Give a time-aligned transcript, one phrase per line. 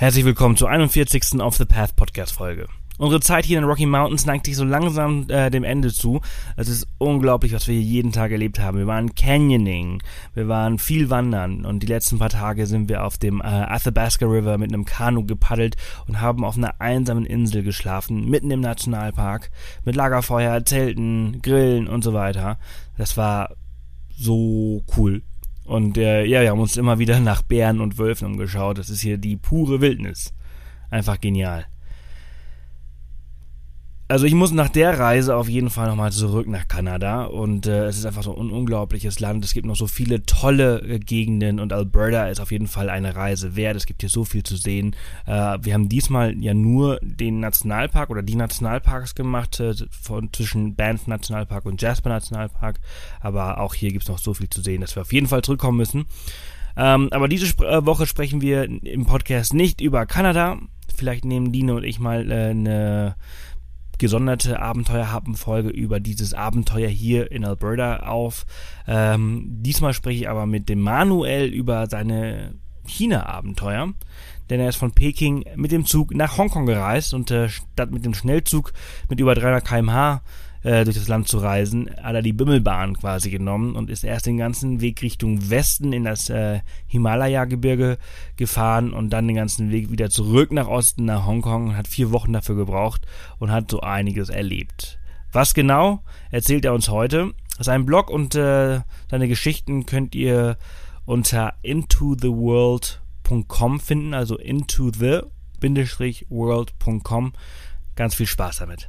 [0.00, 1.42] Herzlich willkommen zur 41.
[1.42, 2.68] Off the Path Podcast Folge.
[2.96, 6.22] Unsere Zeit hier in den Rocky Mountains neigt sich so langsam äh, dem Ende zu.
[6.56, 8.78] Es ist unglaublich, was wir hier jeden Tag erlebt haben.
[8.78, 10.02] Wir waren Canyoning,
[10.32, 14.24] wir waren viel wandern und die letzten paar Tage sind wir auf dem äh, Athabasca
[14.24, 15.76] River mit einem Kanu gepaddelt
[16.06, 19.50] und haben auf einer einsamen Insel geschlafen, mitten im Nationalpark,
[19.84, 22.58] mit Lagerfeuer, Zelten, Grillen und so weiter.
[22.96, 23.54] Das war
[24.16, 25.20] so cool.
[25.70, 28.76] Und äh, ja, wir haben uns immer wieder nach Bären und Wölfen umgeschaut.
[28.78, 30.34] Das ist hier die pure Wildnis.
[30.90, 31.66] Einfach genial
[34.10, 37.84] also ich muss nach der Reise auf jeden Fall nochmal zurück nach Kanada und äh,
[37.84, 39.44] es ist einfach so ein unglaubliches Land.
[39.44, 43.14] Es gibt noch so viele tolle äh, Gegenden und Alberta ist auf jeden Fall eine
[43.14, 43.76] Reise wert.
[43.76, 44.96] Es gibt hier so viel zu sehen.
[45.26, 50.74] Äh, wir haben diesmal ja nur den Nationalpark oder die Nationalparks gemacht, äh, von, zwischen
[50.74, 52.80] Banff Nationalpark und Jasper Nationalpark,
[53.20, 55.42] aber auch hier gibt es noch so viel zu sehen, dass wir auf jeden Fall
[55.42, 56.06] zurückkommen müssen.
[56.76, 60.58] Ähm, aber diese Sp äh, Woche sprechen wir im Podcast nicht über Kanada.
[60.92, 63.16] Vielleicht nehmen Dino und ich mal äh, eine
[64.00, 68.46] gesonderte Abenteuerhappen-Folge über dieses Abenteuer hier in Alberta auf.
[68.88, 72.54] Ähm, diesmal spreche ich aber mit dem Manuel über seine
[72.86, 73.92] China-Abenteuer.
[74.48, 78.04] Denn er ist von Peking mit dem Zug nach Hongkong gereist und äh, statt mit
[78.04, 78.72] dem Schnellzug
[79.08, 80.22] mit über 300 km/h
[80.62, 84.26] äh, durch das Land zu reisen, hat er die Bimmelbahn quasi genommen und ist erst
[84.26, 87.98] den ganzen Weg Richtung Westen in das äh, Himalaya-Gebirge
[88.36, 92.12] gefahren und dann den ganzen Weg wieder zurück nach Osten, nach Hongkong und hat vier
[92.12, 93.06] Wochen dafür gebraucht
[93.38, 94.98] und hat so einiges erlebt.
[95.32, 97.32] Was genau erzählt er uns heute?
[97.58, 98.80] Sein Blog und äh,
[99.10, 100.58] seine Geschichten könnt ihr
[101.04, 107.32] unter intotheworld.com finden, also into the-world.com.
[107.96, 108.88] Ganz viel Spaß damit.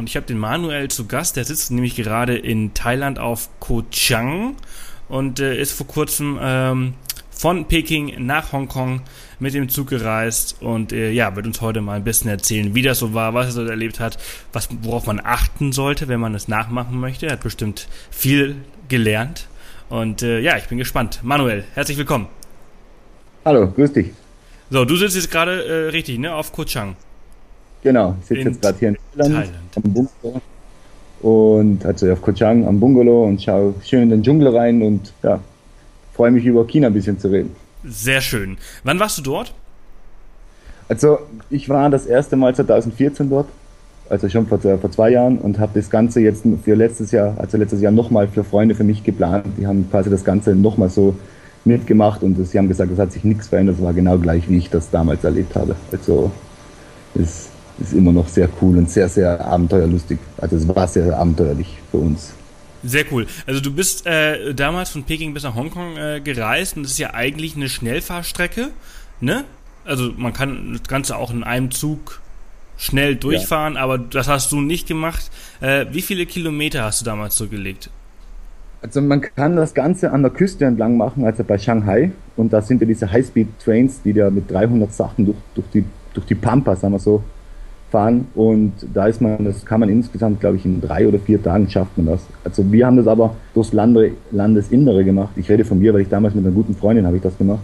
[0.00, 3.82] Und ich habe den Manuel zu Gast, der sitzt nämlich gerade in Thailand auf Koh
[3.90, 4.56] Chang
[5.10, 6.94] und äh, ist vor kurzem ähm,
[7.30, 9.02] von Peking nach Hongkong
[9.40, 12.80] mit dem Zug gereist und äh, ja, wird uns heute mal ein bisschen erzählen, wie
[12.80, 14.16] das so war, was er so erlebt hat,
[14.54, 17.26] was, worauf man achten sollte, wenn man es nachmachen möchte.
[17.26, 18.56] Er hat bestimmt viel
[18.88, 19.48] gelernt
[19.90, 21.20] und äh, ja, ich bin gespannt.
[21.22, 22.26] Manuel, herzlich willkommen.
[23.44, 24.12] Hallo, grüß dich.
[24.70, 26.96] So, du sitzt jetzt gerade äh, richtig, ne, auf Koh Chang.
[27.82, 30.40] Genau, ich sitze jetzt gerade hier in Thailand, am Bungalow
[31.22, 35.12] und also auf Koh Chang am Bungalow und schaue schön in den Dschungel rein und
[35.22, 35.40] ja,
[36.14, 37.54] freue mich über China ein bisschen zu reden.
[37.84, 38.58] Sehr schön.
[38.84, 39.54] Wann warst du dort?
[40.88, 43.46] Also ich war das erste Mal 2014 dort,
[44.08, 47.56] also schon vor, vor zwei Jahren und habe das Ganze jetzt für letztes Jahr, also
[47.56, 49.46] letztes Jahr nochmal für Freunde für mich geplant.
[49.56, 51.14] Die haben quasi das Ganze nochmal so
[51.64, 54.56] mitgemacht und sie haben gesagt, es hat sich nichts verändert, es war genau gleich, wie
[54.56, 55.76] ich das damals erlebt habe.
[55.92, 56.30] Also
[57.14, 60.18] es ist immer noch sehr cool und sehr, sehr abenteuerlustig.
[60.38, 62.32] Also es war sehr abenteuerlich für uns.
[62.82, 63.26] Sehr cool.
[63.46, 66.98] Also du bist äh, damals von Peking bis nach Hongkong äh, gereist und das ist
[66.98, 68.68] ja eigentlich eine Schnellfahrstrecke,
[69.20, 69.44] ne?
[69.84, 72.20] Also man kann das Ganze auch in einem Zug
[72.76, 73.80] schnell durchfahren, ja.
[73.80, 75.30] aber das hast du nicht gemacht.
[75.60, 77.90] Äh, wie viele Kilometer hast du damals zurückgelegt?
[78.82, 82.12] Also man kann das Ganze an der Küste entlang machen, also bei Shanghai.
[82.36, 86.26] Und da sind ja diese Highspeed-Trains, die da mit 300 Sachen durch, durch, die, durch
[86.26, 87.22] die Pampa, sagen wir so,
[87.90, 91.42] fahren und da ist man, das kann man insgesamt, glaube ich, in drei oder vier
[91.42, 92.24] Tagen schafft man das.
[92.44, 95.30] Also wir haben das aber durchs Lande, Landesinnere gemacht.
[95.36, 97.60] Ich rede von mir, weil ich damals mit einer guten Freundin habe ich das gemacht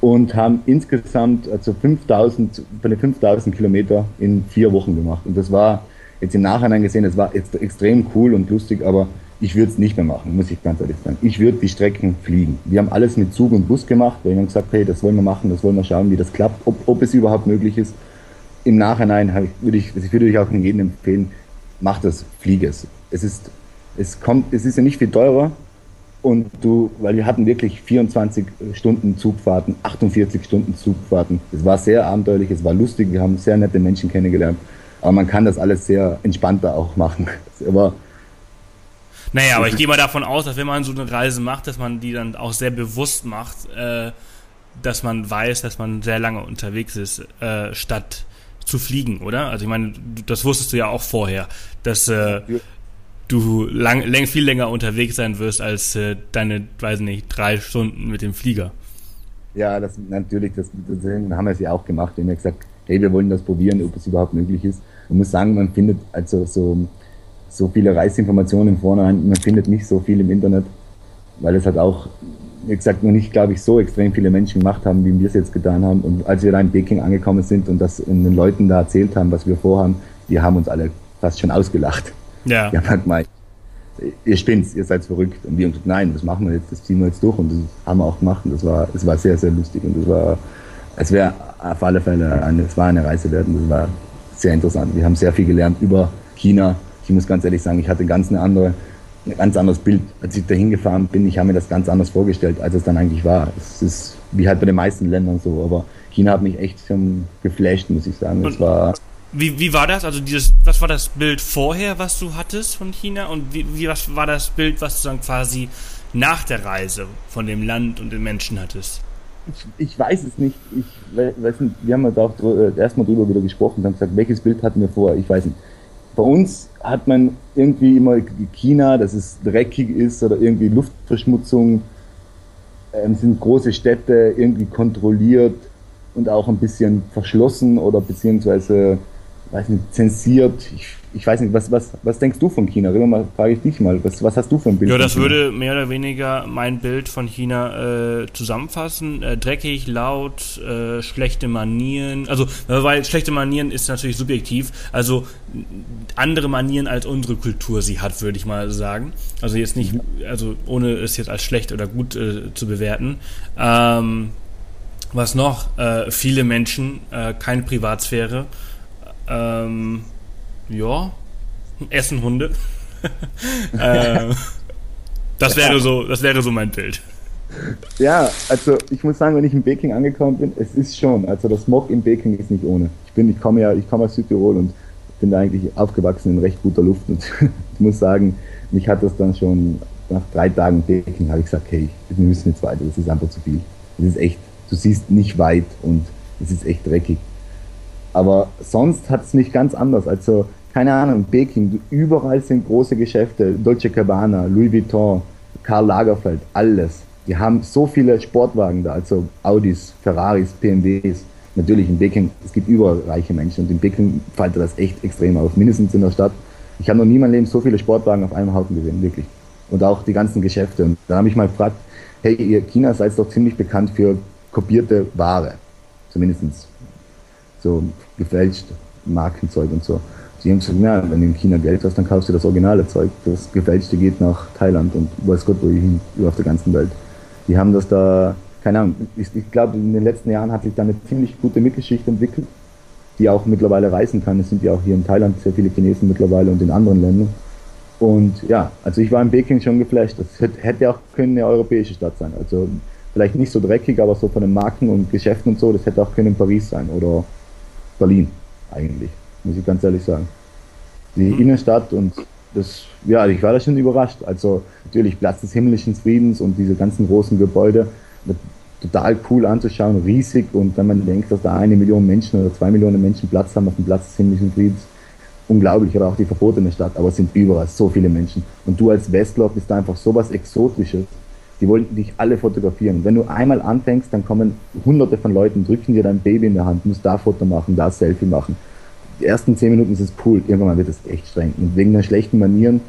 [0.00, 5.50] und haben insgesamt also 5000, von den 5000 Kilometer in vier Wochen gemacht und das
[5.50, 5.82] war
[6.20, 9.06] jetzt im Nachhinein gesehen, das war extrem cool und lustig, aber
[9.40, 11.18] ich würde es nicht mehr machen, muss ich ganz ehrlich sagen.
[11.20, 12.58] Ich würde die Strecken fliegen.
[12.64, 14.18] Wir haben alles mit Zug und Bus gemacht.
[14.22, 16.66] Wir haben gesagt, hey, das wollen wir machen, das wollen wir schauen, wie das klappt,
[16.66, 17.94] ob, ob es überhaupt möglich ist
[18.64, 21.30] im Nachhinein ich, würde ich, ich würde euch auch jedem empfehlen,
[21.80, 22.86] macht das, fliege es.
[23.10, 23.50] Es ist,
[23.96, 25.52] es kommt, es ist ja nicht viel teurer
[26.22, 31.40] und du, weil wir hatten wirklich 24 Stunden Zugfahrten, 48 Stunden Zugfahrten.
[31.52, 34.58] Es war sehr abenteuerlich, es war lustig, wir haben sehr nette Menschen kennengelernt,
[35.02, 37.28] aber man kann das alles sehr entspannter auch machen.
[37.68, 37.94] Aber
[39.32, 41.76] naja, aber ich gehe mal davon aus, dass wenn man so eine Reise macht, dass
[41.76, 44.12] man die dann auch sehr bewusst macht, äh,
[44.80, 48.26] dass man weiß, dass man sehr lange unterwegs ist, äh, statt
[48.64, 49.50] zu fliegen, oder?
[49.50, 49.92] Also ich meine,
[50.26, 51.48] das wusstest du ja auch vorher,
[51.82, 52.40] dass äh,
[53.28, 58.10] du lang, lang, viel länger unterwegs sein wirst als äh, deine, weiß nicht, drei Stunden
[58.10, 58.72] mit dem Flieger.
[59.54, 62.14] Ja, das natürlich, das, das haben wir es ja auch gemacht.
[62.16, 64.82] Wir haben gesagt, hey, wir wollen das probieren, ob es überhaupt möglich ist.
[65.08, 66.88] Man muss sagen, man findet also so,
[67.48, 70.64] so viele Reiseinformationen vornherein, man findet nicht so viel im Internet,
[71.40, 72.08] weil es halt auch,
[72.66, 75.34] wie gesagt, noch nicht, glaube ich, so extrem viele Menschen gemacht haben, wie wir es
[75.34, 76.00] jetzt getan haben.
[76.00, 79.30] Und als wir da in Peking angekommen sind und das den Leuten da erzählt haben,
[79.30, 79.96] was wir vorhaben,
[80.28, 80.90] die haben uns alle
[81.20, 82.12] fast schon ausgelacht.
[82.44, 82.70] Ja.
[82.70, 83.28] Die haben halt gemeint,
[84.24, 85.44] ihr spinnt, ihr seid verrückt.
[85.44, 87.38] Und wir haben gesagt, nein, das machen wir jetzt, das ziehen wir jetzt durch.
[87.38, 88.44] Und das haben wir auch gemacht.
[88.44, 89.84] Und das war, das war sehr, sehr lustig.
[89.84, 90.38] Und das war,
[90.96, 93.46] es wäre auf alle Fälle eine, es war eine Reise wert.
[93.46, 93.88] Und das war
[94.36, 94.94] sehr interessant.
[94.94, 96.76] Wir haben sehr viel gelernt über China.
[97.04, 98.74] Ich muss ganz ehrlich sagen, ich hatte ganz eine andere,
[99.26, 100.02] ein ganz anderes Bild.
[100.20, 102.96] Als ich da hingefahren bin, ich habe mir das ganz anders vorgestellt, als es dann
[102.96, 103.52] eigentlich war.
[103.56, 105.62] Es ist wie halt bei den meisten Ländern so.
[105.64, 108.44] Aber China hat mich echt schon geflasht, muss ich sagen.
[108.44, 108.94] Es war
[109.36, 110.04] wie, wie war das?
[110.04, 113.88] Also dieses, was war das Bild vorher, was du hattest von China und wie, wie
[113.88, 115.68] was war das Bild, was du dann quasi
[116.12, 119.00] nach der Reise von dem Land und den Menschen hattest?
[119.48, 120.56] Ich, ich weiß es nicht.
[120.74, 120.86] Ich
[121.16, 121.74] weiß nicht.
[121.82, 124.80] Wir haben ja auch äh, erstmal drüber wieder gesprochen und haben gesagt, welches Bild hatten
[124.80, 125.16] wir vor?
[125.16, 125.56] Ich weiß nicht.
[126.16, 128.18] Bei uns hat man irgendwie immer
[128.52, 131.82] China, dass es dreckig ist oder irgendwie Luftverschmutzung,
[132.92, 135.56] ähm, sind große Städte irgendwie kontrolliert
[136.14, 138.98] und auch ein bisschen verschlossen oder beziehungsweise
[139.50, 140.70] weiß nicht, zensiert.
[140.74, 142.90] Ich, ich weiß nicht, was, was, was denkst du von China?
[142.90, 144.90] Rüber mal, frage ich dich mal, was, was hast du für ein Bild?
[144.90, 149.22] Ja, das würde mehr oder weniger mein Bild von China äh, zusammenfassen.
[149.22, 152.28] Äh, dreckig, laut, äh, schlechte Manieren.
[152.28, 154.72] Also, weil schlechte Manieren ist natürlich subjektiv.
[154.90, 155.26] Also
[156.16, 159.12] andere Manieren als unsere Kultur sie hat, würde ich mal sagen.
[159.40, 159.94] Also jetzt nicht,
[160.28, 163.16] also ohne es jetzt als schlecht oder gut äh, zu bewerten.
[163.56, 164.30] Ähm,
[165.14, 165.78] was noch?
[165.78, 168.46] Äh, viele Menschen, äh, keine Privatsphäre.
[169.28, 170.02] Ähm,
[170.68, 171.12] ja,
[171.90, 172.50] essen Hunde.
[173.78, 174.34] äh,
[175.38, 177.02] das wäre so, das wäre so mein Bild.
[177.98, 181.48] Ja, also ich muss sagen, wenn ich in Peking angekommen bin, es ist schon, also
[181.48, 182.90] das Smog in Peking ist nicht ohne.
[183.06, 184.74] Ich bin, ich komme ja, ich komme aus Südtirol und
[185.20, 187.22] bin da eigentlich aufgewachsen in recht guter Luft und
[187.74, 188.36] ich muss sagen,
[188.70, 192.50] mich hat das dann schon nach drei Tagen Peking habe ich gesagt, hey, wir müssen
[192.50, 193.60] jetzt weiter, das ist einfach zu viel.
[193.98, 194.38] Das ist echt,
[194.68, 196.04] du siehst nicht weit und
[196.42, 197.18] es ist echt dreckig.
[198.14, 200.08] Aber sonst hat es mich ganz anders.
[200.08, 205.20] Also, keine Ahnung, Peking, überall sind große Geschäfte, Dolce Cabana, Louis Vuitton,
[205.62, 207.02] Karl Lagerfeld, alles.
[207.26, 211.24] Die haben so viele Sportwagen da, also Audis, Ferraris, PMWs.
[211.56, 215.36] Natürlich in Peking, es gibt überall reiche Menschen und in Peking fällt das echt extrem
[215.36, 216.32] auf, mindestens in der Stadt.
[216.80, 219.26] Ich habe noch nie in meinem Leben so viele Sportwagen auf einem Haufen gesehen, wirklich.
[219.70, 220.84] Und auch die ganzen Geschäfte.
[220.84, 221.76] Und dann habe ich mal gefragt,
[222.22, 224.18] hey, ihr China seid doch ziemlich bekannt für
[224.50, 225.54] kopierte Ware.
[226.10, 226.66] Zumindestens
[227.64, 227.82] so
[228.16, 228.66] gefälscht
[229.04, 230.00] Markenzeug und so.
[230.38, 232.86] Sie haben gesagt, ja, wenn du in China Geld hast, dann kaufst du das originale
[232.86, 233.10] Zeug.
[233.24, 236.90] Das gefälschte geht nach Thailand und weiß Gott wohin, über auf der ganzen Welt.
[237.48, 240.74] Die haben das da, keine Ahnung, ich, ich glaube, in den letzten Jahren hat sich
[240.74, 242.46] da eine ziemlich gute Mittelschicht entwickelt,
[243.18, 244.38] die auch mittlerweile reisen kann.
[244.38, 247.28] Es sind ja auch hier in Thailand sehr viele Chinesen mittlerweile und in anderen Ländern.
[247.98, 250.16] Und ja, also ich war in Peking schon geflasht.
[250.18, 250.26] Das
[250.60, 252.32] hätte auch können eine europäische Stadt sein.
[252.38, 252.68] Also
[253.14, 256.02] vielleicht nicht so dreckig, aber so von den Marken und Geschäften und so, das hätte
[256.02, 257.24] auch können in Paris sein oder
[257.98, 258.28] Berlin
[258.70, 259.10] eigentlich,
[259.42, 260.28] muss ich ganz ehrlich sagen.
[261.16, 261.40] Die mhm.
[261.40, 262.12] Innenstadt und
[262.54, 264.18] das, ja, ich war da schon überrascht.
[264.24, 267.88] Also natürlich Platz des himmlischen Friedens und diese ganzen großen Gebäude,
[268.80, 272.70] total cool anzuschauen, riesig und wenn man denkt, dass da eine Million Menschen oder zwei
[272.70, 274.82] Millionen Menschen Platz haben auf dem Platz des himmlischen Friedens,
[275.48, 278.42] unglaublich, oder auch die verbotene Stadt, aber es sind überall so viele Menschen.
[278.66, 281.04] Und du als Westler bist da einfach sowas Exotisches
[281.60, 283.04] die wollten dich alle fotografieren.
[283.04, 286.64] Wenn du einmal anfängst, dann kommen hunderte von Leuten, drücken dir dein Baby in der
[286.64, 288.56] Hand, musst da Foto machen, da Selfie machen.
[289.20, 291.54] Die ersten zehn Minuten ist es cool, irgendwann wird es echt streng.
[291.56, 292.80] Und wegen der schlechten Manieren,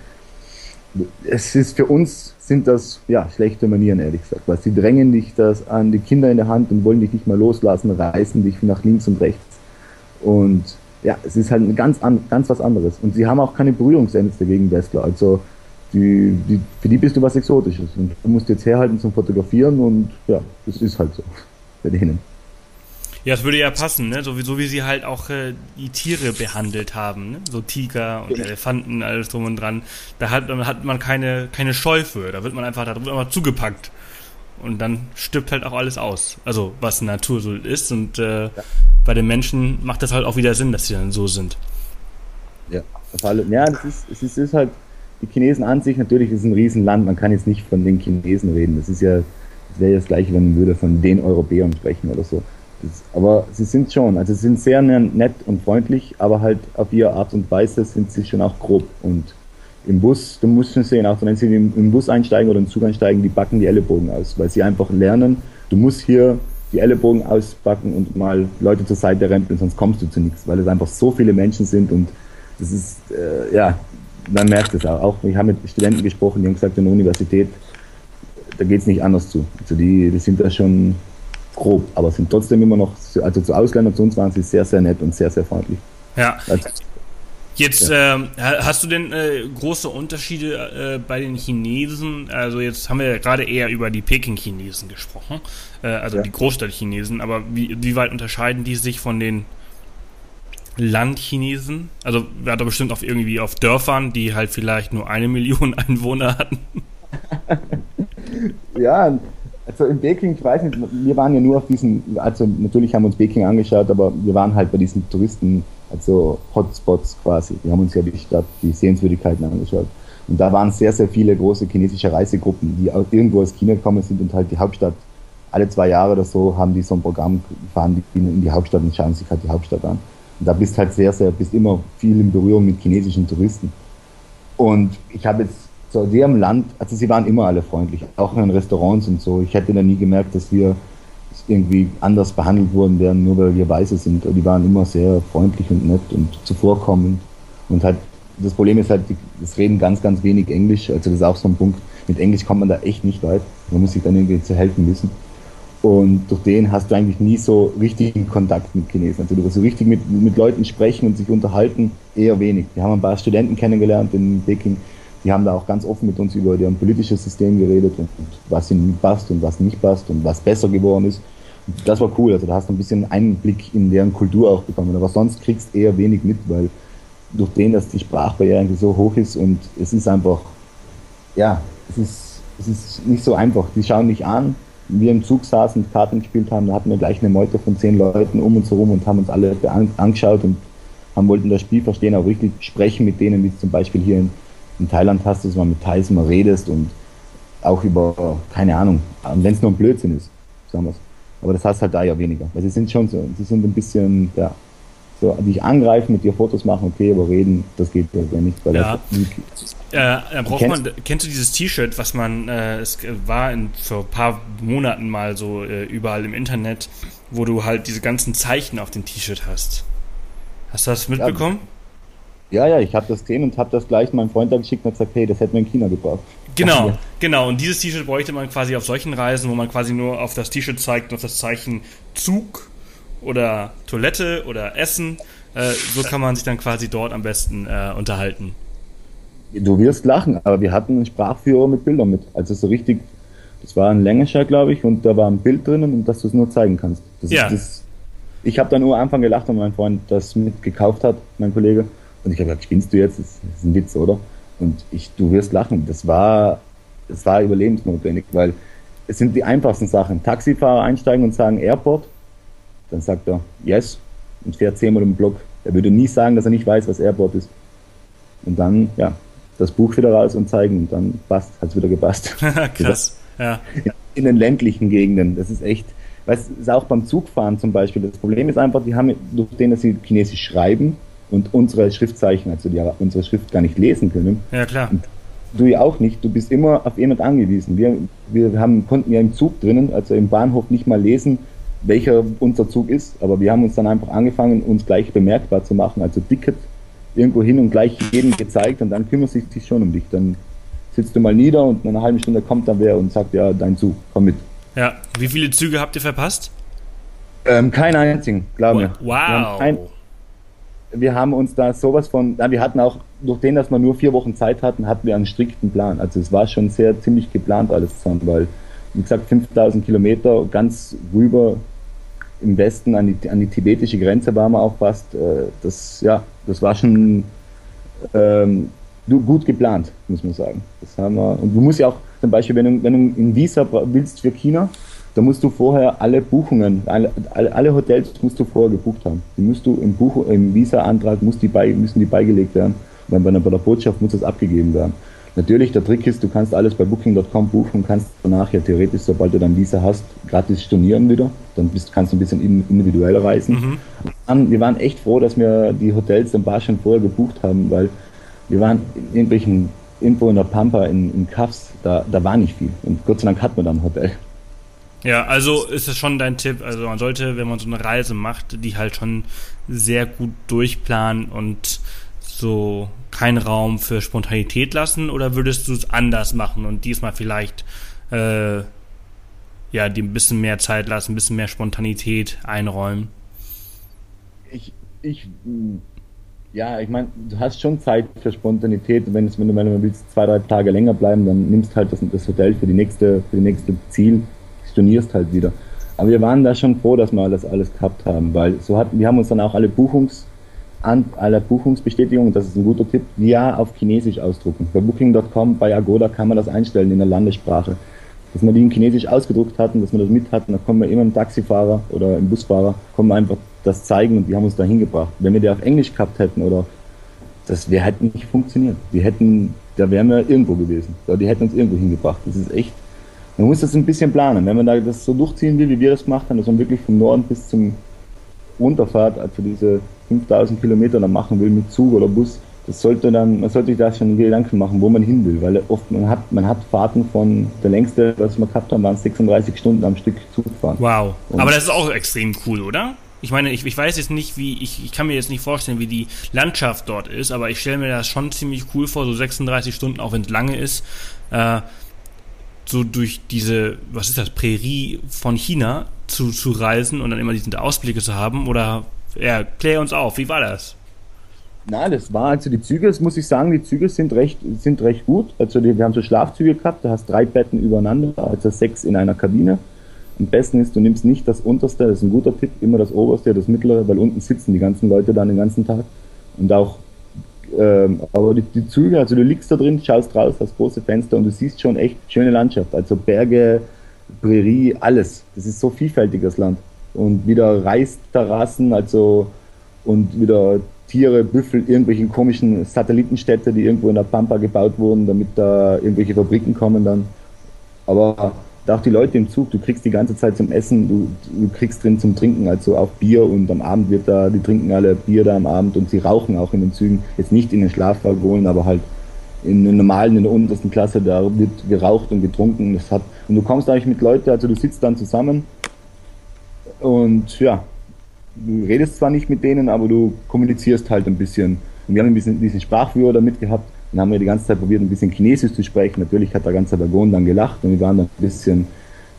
[1.26, 5.34] es ist für uns sind das ja schlechte Manieren, ehrlich gesagt, weil sie drängen dich
[5.36, 8.64] das an die Kinder in der Hand und wollen dich nicht mal loslassen, reißen dich
[8.64, 9.58] nach links und rechts.
[10.22, 10.64] Und
[11.04, 12.98] ja, es ist halt ganz, ganz was anderes.
[13.02, 15.04] Und sie haben auch keine Berührungsängste gegen Westler.
[15.04, 15.42] Also
[15.96, 17.90] die, die, für die bist du was Exotisches.
[17.96, 21.24] Und du musst jetzt herhalten zum Fotografieren und ja, das ist halt so
[21.84, 22.20] bei denen.
[23.24, 24.24] Ja, es würde ja passen, ne?
[24.24, 27.38] So wie, so wie sie halt auch äh, die Tiere behandelt haben, ne?
[27.50, 28.44] So Tiger und ja.
[28.44, 29.82] Elefanten, alles drum und dran.
[30.20, 32.32] Da hat, hat man keine, keine Scheu für.
[32.32, 33.90] Da wird man einfach, da wird einfach zugepackt.
[34.62, 36.38] Und dann stirbt halt auch alles aus.
[36.46, 37.92] Also, was Natur so ist.
[37.92, 38.52] Und äh, ja.
[39.06, 41.58] bei den Menschen macht das halt auch wieder Sinn, dass sie dann so sind.
[42.70, 42.82] Ja,
[43.14, 44.70] auf alle, ja, das ist, es ist, ist halt,
[45.22, 48.54] die Chinesen an sich, natürlich ist ein Riesenland, man kann jetzt nicht von den Chinesen
[48.54, 48.78] reden.
[48.78, 52.12] Das ist ja, das wäre ja das gleiche, wenn man würde von den Europäern sprechen
[52.12, 52.42] oder so.
[52.82, 56.92] Das, aber sie sind schon, also sie sind sehr nett und freundlich, aber halt auf
[56.92, 58.84] ihre Art und Weise sind sie schon auch grob.
[59.02, 59.24] Und
[59.88, 62.68] im Bus, du musst schon sehen, auch wenn sie im, im Bus einsteigen oder im
[62.68, 65.38] Zug einsteigen, die backen die Ellenbogen aus, weil sie einfach lernen,
[65.70, 66.38] du musst hier
[66.72, 70.60] die Ellenbogen ausbacken und mal Leute zur Seite rempeln, sonst kommst du zu nichts, weil
[70.60, 72.10] es einfach so viele Menschen sind und
[72.60, 73.78] das ist, äh, ja,
[74.30, 75.02] man merkt es auch.
[75.02, 75.24] auch.
[75.24, 77.50] Ich habe mit Studenten gesprochen, die haben gesagt, in der Universität,
[78.58, 79.46] da geht es nicht anders zu.
[79.62, 80.96] Also die, die sind da schon
[81.56, 84.82] grob, aber sind trotzdem immer noch, also zu Ausländern, zu uns waren sie sehr, sehr
[84.82, 85.80] nett und sehr, sehr freundlich.
[86.16, 86.38] Ja.
[86.48, 86.70] Also,
[87.58, 88.18] Jetzt ja.
[88.18, 92.30] äh, hast du denn äh, große Unterschiede äh, bei den Chinesen?
[92.30, 95.40] Also jetzt haben wir ja gerade eher über die Peking-Chinesen gesprochen,
[95.82, 96.24] äh, also ja.
[96.24, 99.46] die Großstadt-Chinesen, aber wie, wie weit unterscheiden die sich von den
[100.78, 101.90] Landchinesen?
[102.04, 106.38] Also wir hatten bestimmt auf irgendwie auf Dörfern, die halt vielleicht nur eine Million Einwohner
[106.38, 106.60] hatten.
[108.78, 109.18] ja,
[109.66, 113.04] also in Peking, ich weiß nicht, wir waren ja nur auf diesen, also natürlich haben
[113.04, 117.56] wir uns Peking angeschaut, aber wir waren halt bei diesen Touristen, also Hotspots quasi.
[117.64, 119.88] Wir haben uns ja die Stadt, die Sehenswürdigkeiten angeschaut.
[120.28, 124.22] Und da waren sehr, sehr viele große chinesische Reisegruppen, die irgendwo aus China gekommen sind
[124.22, 124.94] und halt die Hauptstadt,
[125.52, 127.42] alle zwei Jahre oder so, haben die so ein Programm,
[127.74, 130.00] fahren die in die Hauptstadt und schauen sich halt die Hauptstadt an.
[130.40, 133.72] Da bist halt sehr, sehr, bist immer viel in Berührung mit chinesischen Touristen.
[134.58, 135.56] Und ich habe jetzt
[135.92, 139.42] sehr im Land, also sie waren immer alle freundlich, auch in Restaurants und so.
[139.42, 140.76] Ich hätte da nie gemerkt, dass wir
[141.48, 144.26] irgendwie anders behandelt worden wären, nur weil wir Weiße sind.
[144.26, 147.20] Die waren immer sehr freundlich und nett und zuvorkommend.
[147.70, 147.98] Und halt,
[148.38, 149.02] das Problem ist halt,
[149.42, 150.90] es reden ganz, ganz wenig Englisch.
[150.90, 151.80] Also das ist auch so ein Punkt.
[152.08, 153.42] Mit Englisch kommt man da echt nicht weit.
[153.72, 155.10] Man muss sich dann irgendwie zu helfen wissen.
[155.86, 159.22] Und durch den hast du eigentlich nie so richtigen Kontakt mit Chinesen.
[159.22, 162.66] Also du so richtig mit, mit Leuten sprechen und sich unterhalten, eher wenig.
[162.74, 164.78] Wir haben ein paar Studenten kennengelernt in Peking,
[165.24, 168.28] die haben da auch ganz offen mit uns über deren politisches System geredet und, und
[168.50, 171.22] was ihnen passt und was nicht passt und was besser geworden ist.
[171.68, 172.34] Und das war cool.
[172.34, 174.96] Also da hast du ein bisschen Einblick in deren Kultur auch bekommen.
[174.96, 176.68] Aber sonst kriegst du eher wenig mit, weil
[177.32, 180.40] durch den, dass die Sprachbarriere eigentlich so hoch ist und es ist einfach,
[181.36, 181.62] ja,
[181.92, 183.66] es ist, es ist nicht so einfach.
[183.76, 184.56] Die schauen nicht an,
[184.88, 187.78] wir im Zug saßen und Karten gespielt haben, da hatten wir gleich eine Meute von
[187.78, 189.56] zehn Leuten um uns herum und haben uns alle
[189.98, 190.58] angeschaut und
[191.16, 194.30] haben wollten das Spiel verstehen, auch richtig sprechen mit denen, wie zum Beispiel hier in,
[194.80, 196.90] in Thailand hast dass man mit Thais mal redest und
[197.62, 199.02] auch über, keine Ahnung,
[199.36, 200.30] wenn es nur ein Blödsinn ist,
[200.72, 200.98] sagen wir es.
[201.42, 202.48] Aber das hast halt da ja weniger.
[202.54, 204.54] Weil sie sind schon so, sie sind ein bisschen, ja,
[205.22, 208.58] so, dich angreifen, mit dir Fotos machen, okay, aber reden, das geht ja nicht.
[208.66, 209.00] Weil ja.
[209.12, 213.70] Das, äh, braucht kennst, man, kennst du dieses T-Shirt, was man, äh, es war in,
[213.82, 216.90] vor ein paar Monaten mal so äh, überall im Internet,
[217.32, 219.86] wo du halt diese ganzen Zeichen auf dem T-Shirt hast.
[220.72, 221.60] Hast du das mitbekommen?
[222.52, 224.92] Ja, ja, ich habe das gesehen und habe das gleich meinem Freund da geschickt und
[224.92, 226.24] gesagt, hey, das hätten wir in China gebraucht.
[226.56, 227.50] Genau, genau.
[227.50, 230.50] Und dieses T-Shirt bräuchte man quasi auf solchen Reisen, wo man quasi nur auf das
[230.50, 231.82] T-Shirt zeigt und auf das Zeichen
[232.14, 232.70] Zug
[233.26, 235.18] oder Toilette oder Essen.
[235.54, 238.54] Äh, so kann man sich dann quasi dort am besten äh, unterhalten.
[239.54, 242.22] Du wirst lachen, aber wir hatten einen Sprachführer mit Bildern mit.
[242.34, 243.00] Also so richtig,
[243.62, 246.28] das war ein Längerschein, glaube ich, und da war ein Bild drinnen und dass du
[246.28, 247.02] es nur zeigen kannst.
[247.22, 247.50] Das ja.
[247.50, 247.84] Das,
[248.44, 251.86] ich habe dann nur am Anfang gelacht, weil mein Freund das mitgekauft hat, mein Kollege.
[252.24, 253.20] Und ich habe gesagt, spinnst du jetzt?
[253.20, 254.20] Das ist ein Witz, oder?
[254.60, 255.86] Und ich, du wirst lachen.
[255.86, 256.60] Das war,
[257.08, 258.54] das war überlebensnotwendig, weil
[259.08, 260.22] es sind die einfachsten Sachen.
[260.22, 262.08] Taxifahrer einsteigen und sagen Airport
[262.92, 263.98] dann sagt er Yes
[264.46, 265.38] und fährt zehnmal im Block.
[265.64, 267.50] Er würde nie sagen, dass er nicht weiß, was Airport ist.
[268.46, 269.14] Und dann, ja,
[269.58, 272.36] das Buch wieder raus und zeigen und dann passt, hat es wieder gepasst.
[272.76, 273.60] Krass, ja.
[274.14, 275.86] In den ländlichen Gegenden, das ist echt,
[276.26, 279.72] weißt ist auch beim Zugfahren zum Beispiel, das Problem ist einfach, die haben, durch den,
[279.72, 280.98] dass sie Chinesisch schreiben
[281.32, 284.42] und unsere Schriftzeichen, also die, unsere Schrift gar nicht lesen können.
[284.52, 284.90] Ja, klar.
[284.92, 285.04] Und
[285.54, 287.78] du ja auch nicht, du bist immer auf jemand angewiesen.
[287.78, 291.40] Wir, wir haben, konnten ja im Zug drinnen, also im Bahnhof nicht mal lesen,
[291.86, 295.74] welcher unser Zug ist, aber wir haben uns dann einfach angefangen, uns gleich bemerkbar zu
[295.74, 296.56] machen, also Ticket
[297.16, 300.04] irgendwo hin und gleich jedem gezeigt und dann kümmert sich sich schon um dich.
[300.12, 300.36] Dann
[300.96, 303.54] sitzt du mal nieder und in einer halben Stunde kommt dann wer und sagt, ja,
[303.54, 304.36] dein Zug, komm mit.
[304.76, 306.52] Ja, wie viele Züge habt ihr verpasst?
[307.46, 308.90] Ähm, keinen einzigen, glaube ich.
[309.00, 309.60] Wow.
[309.60, 309.78] Wir haben,
[310.92, 313.96] wir haben uns da sowas von, ja, wir hatten auch, durch den, dass wir nur
[313.96, 316.00] vier Wochen Zeit hatten, hatten wir einen strikten Plan.
[316.00, 318.48] Also es war schon sehr ziemlich geplant alles zusammen, weil,
[318.94, 321.58] wie gesagt, 5000 Kilometer ganz rüber
[322.46, 325.14] im Westen an die, an die tibetische Grenze wir auch fast.
[325.14, 327.24] Äh, das, ja, das war schon
[328.14, 328.70] ähm,
[329.08, 330.62] gut geplant, muss man sagen.
[330.82, 333.36] Das haben wir, und du musst ja auch, zum Beispiel, wenn du, wenn du ein
[333.36, 334.70] Visa willst für China,
[335.16, 339.24] da musst du vorher alle Buchungen, alle, alle Hotels musst du vorher gebucht haben.
[339.38, 339.96] Die musst du im,
[340.30, 342.76] im Visa-Antrag müssen die beigelegt werden.
[343.08, 344.94] Und dann bei bei der Botschaft muss das abgegeben werden.
[345.36, 349.02] Natürlich, der Trick ist, du kannst alles bei Booking.com buchen und kannst danach ja theoretisch,
[349.02, 351.30] sobald du dann Visa hast, gratis stornieren wieder.
[351.56, 353.78] Dann bist, kannst du ein bisschen individuell reisen.
[354.28, 354.50] Mhm.
[354.50, 357.90] wir waren echt froh, dass wir die Hotels ein paar schon vorher gebucht haben, weil
[358.48, 362.58] Wir waren in irgendwelchen, irgendwo in der Pampa in, in Kaffs, da, da war nicht
[362.58, 362.70] viel.
[362.84, 364.12] Und Gott sei Dank hat man dann ein Hotel.
[365.04, 366.64] Ja, also ist es schon dein Tipp.
[366.64, 369.24] Also man sollte, wenn man so eine Reise macht, die halt schon
[369.68, 371.80] sehr gut durchplanen und
[372.40, 377.64] so keinen Raum für Spontanität lassen oder würdest du es anders machen und diesmal vielleicht
[378.12, 378.64] äh,
[379.72, 383.10] ja, die ein bisschen mehr Zeit lassen, ein bisschen mehr Spontanität einräumen?
[384.52, 385.28] Ich, ich,
[386.54, 389.04] ja, ich meine, du hast schon Zeit für Spontanität.
[389.14, 392.00] Wenn, es, wenn du, du willst, zwei, drei Tage länger bleiben, dann nimmst halt das,
[392.12, 394.24] das Hotel für die nächste, für die nächste Ziel,
[394.72, 395.52] stornierst halt wieder.
[395.98, 398.98] Aber wir waren da schon froh, dass wir das alles gehabt haben, weil so hatten,
[398.98, 400.26] wir haben uns dann auch alle Buchungs,
[400.86, 404.68] an aller Buchungsbestätigung, das ist ein guter Tipp, ja auf Chinesisch ausdrucken.
[404.74, 407.76] Bei Booking.com, bei Agoda kann man das einstellen in der Landessprache.
[408.34, 410.90] Dass man die in Chinesisch ausgedruckt hatten, dass man das mit hatten, da kommen wir
[410.90, 414.56] immer im Taxifahrer oder im Busfahrer, kommen wir einfach das zeigen und die haben uns
[414.56, 415.12] da hingebracht.
[415.20, 416.66] Wenn wir die auf Englisch gehabt hätten oder
[417.48, 418.76] das wäre halt nicht funktioniert.
[418.92, 420.96] Die hätten, da wären wir irgendwo gewesen.
[421.08, 422.20] Die hätten uns irgendwo hingebracht.
[422.26, 422.74] Das ist echt,
[423.38, 424.46] man muss das ein bisschen planen.
[424.46, 426.80] Wenn man da das so durchziehen will, wie wir das gemacht haben, dass man wirklich
[426.82, 427.74] vom Norden bis zum
[428.60, 433.42] Runterfahrt, also diese 5000 Kilometer dann machen will mit Zug oder Bus, das sollte dann,
[433.42, 436.32] man sollte sich da schon Gedanken machen, wo man hin will, weil oft man hat,
[436.32, 440.16] man hat Fahrten von der längste, was wir gehabt haben, waren 36 Stunden am Stück
[440.34, 440.78] Zug fahren.
[440.80, 441.14] Wow.
[441.30, 442.96] Und Aber das ist auch extrem cool, oder?
[443.22, 445.80] Ich meine, ich, ich weiß jetzt nicht, wie, ich, ich kann mir jetzt nicht vorstellen,
[445.80, 449.14] wie die Landschaft dort ist, aber ich stelle mir das schon ziemlich cool vor, so
[449.14, 450.84] 36 Stunden, auch wenn es lange ist,
[451.32, 451.62] äh,
[452.66, 457.34] so durch diese, was ist das, Prärie von China zu, zu reisen und dann immer
[457.34, 458.48] diese Ausblicke zu haben?
[458.48, 458.86] Oder
[459.16, 460.76] ja, klär uns auf, wie war das?
[461.68, 464.82] Na, das war also die Züge, das muss ich sagen, die Züge sind recht, sind
[464.84, 465.34] recht gut.
[465.40, 468.96] Also die, wir haben so Schlafzüge gehabt, da hast drei Betten übereinander, also sechs in
[468.96, 469.58] einer Kabine.
[470.20, 472.92] Am besten ist, du nimmst nicht das unterste, das ist ein guter Tipp, immer das
[472.92, 475.86] oberste, das mittlere, weil unten sitzen die ganzen Leute dann den ganzen Tag.
[476.38, 476.78] Und auch,
[477.58, 481.18] ähm, aber die, die Züge, also du liegst da drin, schaust raus, hast große Fenster
[481.18, 482.76] und du siehst schon echt schöne Landschaft.
[482.76, 483.62] Also Berge,
[484.22, 485.24] Prärie, alles.
[485.36, 486.60] Das ist so vielfältig, das Land
[486.96, 489.28] und wieder Reisterrassen, also
[489.84, 495.28] und wieder Tiere, Büffel, irgendwelche komischen Satellitenstädte, die irgendwo in der Pampa gebaut wurden, damit
[495.36, 497.06] da irgendwelche Fabriken kommen dann.
[497.88, 498.34] Aber
[498.68, 501.08] auch die Leute im Zug, du kriegst die ganze Zeit zum Essen, du,
[501.40, 504.72] du kriegst drin zum Trinken, also auch Bier und am Abend wird da, die trinken
[504.72, 507.62] alle Bier da am Abend und sie rauchen auch in den Zügen, jetzt nicht in
[507.62, 508.82] den Schlafwaggonen, aber halt
[509.44, 512.74] in den normalen, in der untersten Klasse, da wird geraucht und getrunken.
[512.74, 515.44] Das hat, und du kommst eigentlich mit Leuten, also du sitzt dann zusammen
[516.86, 517.64] und ja,
[518.36, 521.58] du redest zwar nicht mit denen, aber du kommunizierst halt ein bisschen.
[521.88, 524.60] Und wir haben ein bisschen diesen Sprachführer da mitgehabt und haben wir die ganze Zeit
[524.60, 526.02] probiert, ein bisschen Chinesisch zu sprechen.
[526.02, 528.68] Natürlich hat der ganze Waggon dann gelacht und wir waren dann ein bisschen,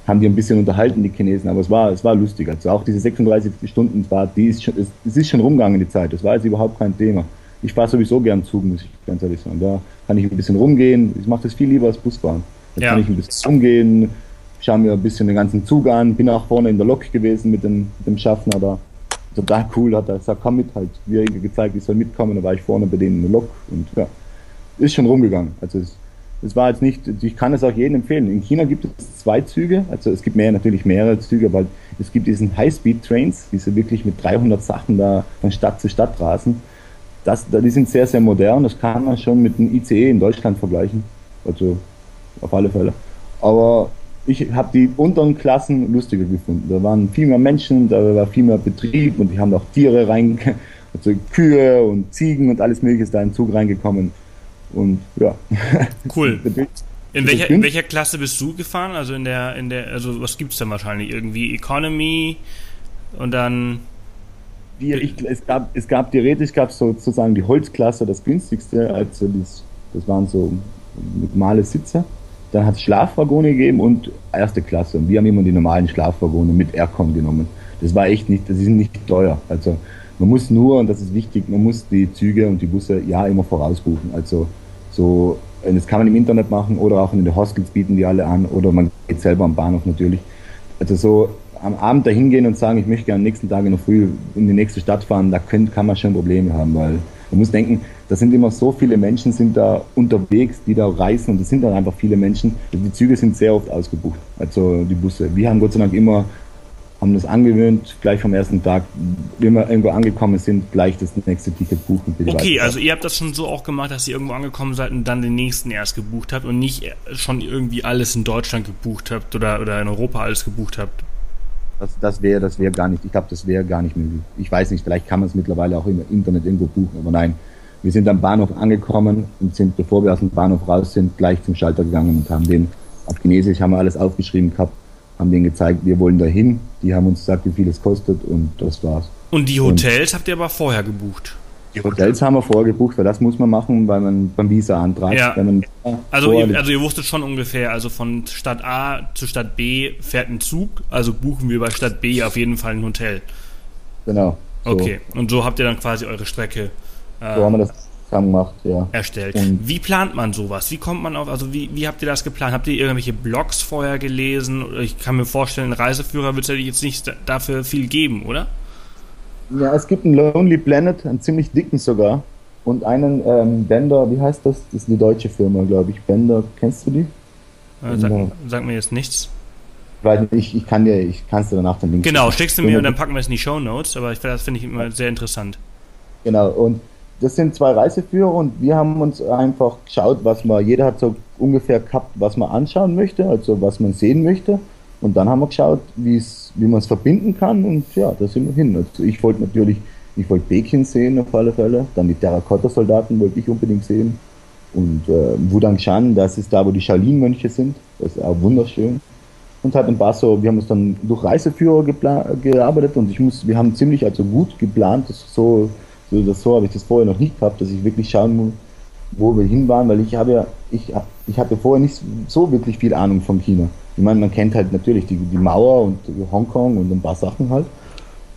[0.06, 2.48] haben die ein bisschen unterhalten, die Chinesen, aber es war, es war lustig.
[2.48, 5.88] Also auch diese 36 Stunden Fahrt, die ist schon, es, es ist schon rumgegangen, die
[5.88, 6.12] Zeit.
[6.12, 7.24] Das war jetzt überhaupt kein Thema.
[7.62, 9.58] Ich fahre sowieso gern Zug, muss ich ganz ehrlich sagen.
[9.58, 11.14] Da kann ich ein bisschen rumgehen.
[11.20, 12.44] Ich mache das viel lieber als Busfahren.
[12.76, 12.90] Da ja.
[12.90, 14.10] kann ich ein bisschen rumgehen,
[14.66, 17.52] schaue mir ein bisschen den ganzen Zug an, bin auch vorne in der Lok gewesen
[17.52, 18.78] mit dem, mit dem Schaffner da.
[19.34, 22.54] Total cool, hat er gesagt, komm mit halt, er gezeigt, ich soll mitkommen, da war
[22.54, 24.08] ich vorne bei denen in der Lok und ja,
[24.78, 25.52] ist schon rumgegangen.
[25.60, 25.96] Also es,
[26.42, 28.28] es war jetzt nicht, ich kann es auch jedem empfehlen.
[28.28, 31.66] In China gibt es zwei Züge, also es gibt mehr, natürlich mehrere Züge, aber
[32.00, 36.60] es gibt diesen High-Speed-Trains, diese wirklich mit 300 Sachen da von Stadt zu Stadt rasen.
[37.24, 40.58] Das, die sind sehr, sehr modern, das kann man schon mit einem ICE in Deutschland
[40.58, 41.04] vergleichen.
[41.44, 41.76] Also
[42.40, 42.92] auf alle Fälle.
[43.40, 43.90] Aber
[44.26, 46.68] ich habe die unteren Klassen lustiger gefunden.
[46.68, 50.08] Da waren viel mehr Menschen, da war viel mehr Betrieb und die haben auch Tiere
[50.08, 50.38] rein,
[50.94, 54.12] also Kühe und Ziegen und alles mögliche ist da in den Zug reingekommen.
[54.72, 55.34] Und ja.
[56.14, 56.40] Cool.
[57.12, 58.92] In welcher, in welcher Klasse bist du gefahren?
[58.92, 61.10] Also in der, in der, also was gibt es denn wahrscheinlich?
[61.10, 62.36] Irgendwie Economy
[63.18, 63.80] und dann.
[64.80, 69.64] Die, ich, es, gab, es gab theoretisch gab sozusagen die Holzklasse, das günstigste, also das,
[69.94, 70.52] das waren so
[71.32, 72.04] normale Sitze.
[72.56, 74.96] Dann hat es Schlafwaggone gegeben und erste Klasse.
[74.96, 77.46] Und wir haben immer die normalen Schlafwaggone mit Aircon genommen.
[77.82, 79.36] Das war echt nicht, das ist nicht teuer.
[79.50, 79.76] Also
[80.18, 83.26] man muss nur, und das ist wichtig, man muss die Züge und die Busse ja
[83.26, 84.10] immer vorausbuchen.
[84.14, 84.46] Also
[84.90, 88.24] so, das kann man im Internet machen oder auch in den Hostels bieten die alle
[88.24, 90.20] an oder man geht selber am Bahnhof natürlich.
[90.80, 91.28] Also so
[91.62, 94.08] am Abend dahin gehen und sagen, ich möchte gerne am nächsten Tag in der Früh
[94.34, 96.98] in die nächste Stadt fahren, da können, kann man schon Probleme haben, weil
[97.30, 101.32] man muss denken, da sind immer so viele Menschen sind da unterwegs, die da reisen
[101.32, 102.54] und es sind dann einfach viele Menschen.
[102.72, 105.34] Die Züge sind sehr oft ausgebucht, also die Busse.
[105.34, 106.24] Wir haben Gott sei Dank immer
[107.00, 108.84] haben das angewöhnt, gleich vom ersten Tag,
[109.38, 112.16] wenn wir irgendwo angekommen sind, gleich das nächste Ticket buchen.
[112.26, 115.04] Okay, also ihr habt das schon so auch gemacht, dass ihr irgendwo angekommen seid und
[115.04, 119.34] dann den nächsten erst gebucht habt und nicht schon irgendwie alles in Deutschland gebucht habt
[119.34, 121.04] oder, oder in Europa alles gebucht habt.
[121.78, 124.22] Das, das wäre das wäre gar nicht, ich glaube, das wäre gar nicht möglich.
[124.38, 127.34] Ich weiß nicht, vielleicht kann man es mittlerweile auch im Internet irgendwo buchen, aber nein.
[127.82, 131.42] Wir sind am Bahnhof angekommen und sind, bevor wir aus dem Bahnhof raus sind, gleich
[131.44, 132.68] zum Schalter gegangen und haben den,
[133.06, 134.72] auf Chinesisch haben wir alles aufgeschrieben gehabt,
[135.18, 136.60] haben denen gezeigt, wir wollen dahin.
[136.82, 139.08] Die haben uns gesagt, wie viel es kostet und das war's.
[139.30, 141.36] Und die Hotels und habt ihr aber vorher gebucht?
[141.74, 144.82] Die Hotels haben wir vorher gebucht, weil das muss man machen, weil man beim Visa
[144.82, 145.14] antragt.
[145.18, 145.36] Ja.
[146.10, 150.30] also, ihr, also ihr wusstet schon ungefähr, also von Stadt A zu Stadt B fährt
[150.30, 153.20] ein Zug, also buchen wir bei Stadt B auf jeden Fall ein Hotel.
[154.06, 154.38] Genau.
[154.64, 154.70] So.
[154.70, 156.70] Okay, und so habt ihr dann quasi eure Strecke
[157.20, 157.72] äh, so haben wir das
[158.04, 158.88] zusammen gemacht, ja.
[158.92, 159.34] Erstellt.
[159.36, 160.70] Und wie plant man sowas?
[160.70, 162.52] Wie kommt man auf, also wie, wie habt ihr das geplant?
[162.52, 164.64] Habt ihr irgendwelche Blogs vorher gelesen?
[164.80, 168.46] Ich kann mir vorstellen, ein Reiseführer wird es ja jetzt nicht dafür viel geben, oder?
[169.50, 172.22] Ja, es gibt einen Lonely Planet, einen ziemlich dicken sogar.
[172.64, 174.56] Und einen ähm, Bender, wie heißt das?
[174.72, 176.00] Das ist eine deutsche Firma, glaube ich.
[176.02, 177.06] Bender, kennst du die?
[177.86, 178.10] Äh, sag,
[178.48, 179.28] sag, mir jetzt nichts.
[180.02, 182.62] Weil ich, ich kann dir, ich kann es dir danach dann links Genau, schickst du
[182.62, 184.64] mir und dann packen wir es in die Show Notes, aber ich, das finde ich
[184.64, 185.58] immer sehr interessant.
[186.24, 186.80] Genau, und
[187.20, 191.16] das sind zwei Reiseführer und wir haben uns einfach geschaut, was man, jeder hat so
[191.38, 194.58] ungefähr gehabt, was man anschauen möchte, also was man sehen möchte.
[195.00, 196.20] Und dann haben wir geschaut, wie
[196.56, 198.76] man es verbinden kann und ja, da sind wir hin.
[198.76, 199.76] Also ich wollte natürlich,
[200.16, 204.18] ich wollte Peking sehen auf alle Fälle, dann die Terrakotta-Soldaten wollte ich unbedingt sehen
[204.72, 209.00] und äh, Wudangshan, das ist da, wo die Shaolin-Mönche sind, das ist auch wunderschön.
[209.62, 211.82] Und halt ein paar so, wir haben uns dann durch Reiseführer
[212.42, 215.70] gearbeitet und ich muss, wir haben ziemlich also gut geplant, das so,
[216.10, 218.52] so, das, so habe ich das vorher noch nicht gehabt, dass ich wirklich schauen muss,
[219.12, 220.92] wo wir hin waren, weil ich habe ja, ich,
[221.26, 223.68] ich hatte vorher nicht so wirklich viel Ahnung von China.
[223.96, 225.98] Ich meine, man kennt halt natürlich die, die Mauer und
[226.30, 227.66] Hongkong und ein paar Sachen halt.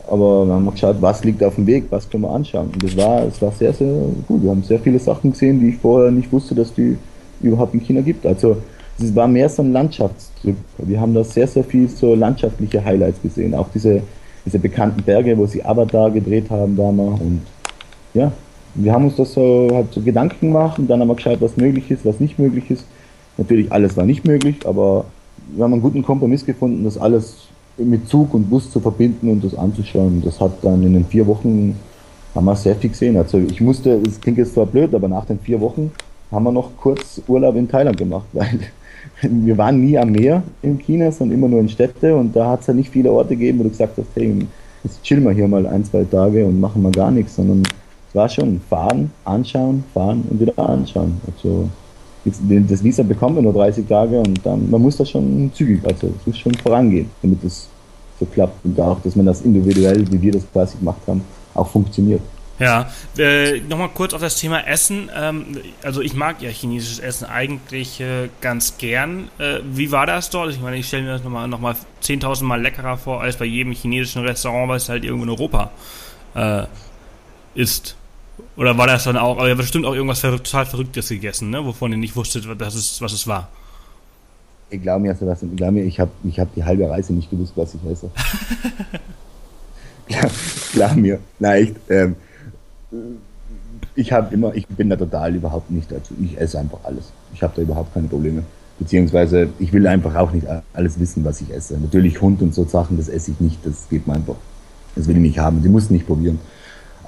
[0.08, 2.70] Aber wir haben geschaut, was liegt auf dem Weg, was können wir anschauen.
[2.74, 3.94] Und das war, es war sehr, sehr
[4.28, 4.42] gut.
[4.42, 6.98] Wir haben sehr viele Sachen gesehen, die ich vorher nicht wusste, dass die
[7.42, 8.26] überhaupt in China gibt.
[8.26, 8.58] Also
[8.98, 10.56] es war mehr so ein Landschaftstrip.
[10.80, 13.54] Wir haben da sehr, sehr viel so landschaftliche Highlights gesehen.
[13.54, 14.02] Auch diese,
[14.46, 17.22] diese bekannten Berge, wo sie Avatar gedreht haben damals.
[17.22, 17.42] Und
[18.14, 18.32] ja,
[18.76, 21.58] wir haben uns das so, halt so Gedanken gemacht und dann haben wir geschaut, was
[21.58, 22.86] möglich ist, was nicht möglich ist.
[23.38, 25.06] Natürlich alles war nicht möglich, aber
[25.56, 29.44] wir haben einen guten Kompromiss gefunden, das alles mit Zug und Bus zu verbinden und
[29.44, 30.22] das anzuschauen.
[30.24, 31.76] Das hat dann in den vier Wochen,
[32.36, 33.18] haben wir sehr viel gesehen.
[33.18, 35.92] Also ich musste, es klingt jetzt zwar blöd, aber nach den vier Wochen
[36.32, 38.60] haben wir noch kurz Urlaub in Thailand gemacht, weil
[39.22, 42.62] wir waren nie am Meer in China, sondern immer nur in Städte und da hat
[42.62, 44.48] es ja nicht viele Orte gegeben, wo du gesagt hast, hey,
[44.84, 47.64] jetzt chillen wir hier mal ein, zwei Tage und machen mal gar nichts, sondern
[48.20, 51.20] war schon fahren, anschauen, fahren und wieder anschauen.
[51.26, 51.70] Also
[52.26, 56.08] das Visa bekommen wir nur 30 Tage und dann, man muss das schon zügig, also
[56.08, 57.70] es muss schon vorangehen, damit es
[58.20, 61.22] so klappt und auch, dass man das individuell, wie wir das quasi gemacht haben,
[61.54, 62.22] auch funktioniert.
[62.60, 65.10] Ja, äh, nochmal kurz auf das Thema Essen.
[65.16, 65.46] Ähm,
[65.82, 69.30] also ich mag ja chinesisches Essen eigentlich äh, ganz gern.
[69.38, 70.52] Äh, wie war das dort?
[70.52, 73.46] Ich meine, ich stelle mir das nochmal noch mal 10.000 Mal leckerer vor als bei
[73.46, 75.72] jedem chinesischen Restaurant, es halt irgendwo in Europa
[76.36, 76.64] äh,
[77.56, 77.96] ist.
[78.56, 81.64] Oder war das dann auch, aber ihr habt bestimmt auch irgendwas total Verrücktes gegessen, ne?
[81.64, 83.50] wovon ihr nicht wusstet, was es, was es war.
[84.70, 87.30] Ich glaube mir, was, ich, glaub mir, ich habe ich hab die halbe Reise nicht
[87.30, 88.12] gewusst, was ich esse.
[90.08, 90.32] glaub,
[90.74, 91.76] glaub mir, nein, echt.
[91.90, 92.16] Ähm,
[93.96, 96.14] ich habe immer, ich bin da total überhaupt nicht dazu.
[96.22, 97.12] Ich esse einfach alles.
[97.34, 98.44] Ich habe da überhaupt keine Probleme.
[98.78, 101.78] Beziehungsweise ich will einfach auch nicht alles wissen, was ich esse.
[101.78, 103.66] Natürlich Hund und so Sachen, das esse ich nicht.
[103.66, 104.36] Das geht mir einfach.
[104.96, 105.62] Das will ich nicht haben.
[105.62, 106.40] Die muss nicht probieren.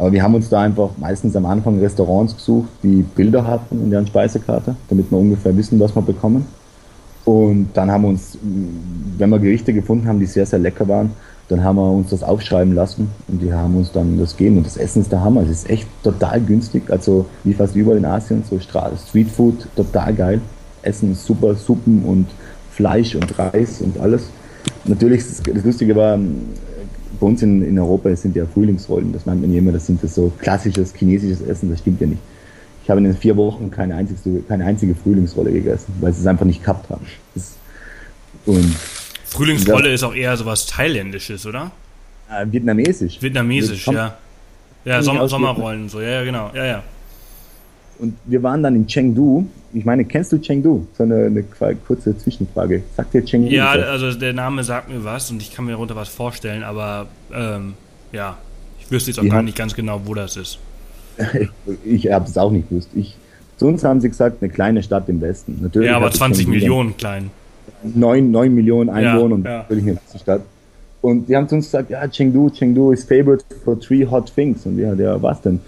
[0.01, 3.91] Aber wir haben uns da einfach meistens am Anfang Restaurants gesucht, die Bilder hatten in
[3.91, 6.47] deren Speisekarte, damit wir ungefähr wissen, was wir bekommen.
[7.23, 8.35] Und dann haben wir uns,
[9.19, 11.11] wenn wir Gerichte gefunden haben, die sehr, sehr lecker waren,
[11.49, 14.57] dann haben wir uns das aufschreiben lassen und die haben uns dann das gegeben.
[14.57, 15.43] Und das Essen ist der Hammer.
[15.43, 16.89] Es ist echt total günstig.
[16.89, 20.41] Also wie fast überall in Asien, so Streetfood, total geil.
[20.81, 22.25] Essen ist super, Suppen und
[22.71, 24.23] Fleisch und Reis und alles.
[24.85, 26.17] Natürlich, das Lustige war,
[27.19, 30.15] bei uns in, in Europa sind ja Frühlingsrollen, das meint man immer, das sind das
[30.15, 32.21] so klassisches chinesisches Essen, das stimmt ja nicht.
[32.83, 36.27] Ich habe in den vier Wochen keine einzige, keine einzige Frühlingsrolle gegessen, weil sie es
[36.27, 37.05] einfach nicht gehabt haben.
[37.35, 37.53] Das,
[38.45, 38.75] und
[39.25, 41.71] Frühlingsrolle das, ist auch eher sowas Thailändisches, oder?
[42.29, 43.21] Äh, vietnamesisch.
[43.21, 44.17] Vietnamesisch, ja.
[44.83, 46.83] Ja, Sommer, Sommerrollen, so, ja, ja, genau, ja, ja.
[48.01, 49.45] Und wir waren dann in Chengdu.
[49.73, 50.87] Ich meine, kennst du Chengdu?
[50.97, 51.43] So eine, eine
[51.87, 52.81] kurze Zwischenfrage.
[52.97, 53.51] Sagt dir Chengdu?
[53.51, 53.85] Ja, was?
[53.85, 57.75] also der Name sagt mir was und ich kann mir darunter was vorstellen, aber ähm,
[58.11, 58.39] ja,
[58.79, 59.29] ich wüsste jetzt auch ja.
[59.29, 60.57] gar nicht ganz genau, wo das ist.
[61.85, 62.89] ich habe es auch nicht gewusst.
[62.95, 63.15] Ich,
[63.57, 65.59] zu uns haben sie gesagt, eine kleine Stadt im Westen.
[65.61, 67.29] Natürlich ja, aber 20 Millionen klein.
[67.83, 69.59] 9, 9 Millionen Einwohner und ja.
[69.59, 70.41] natürlich eine Stadt.
[71.01, 74.65] Und die haben zu uns gesagt, ja, Chengdu, Chengdu is favorite for three hot things.
[74.65, 75.59] Und haben ja, was denn?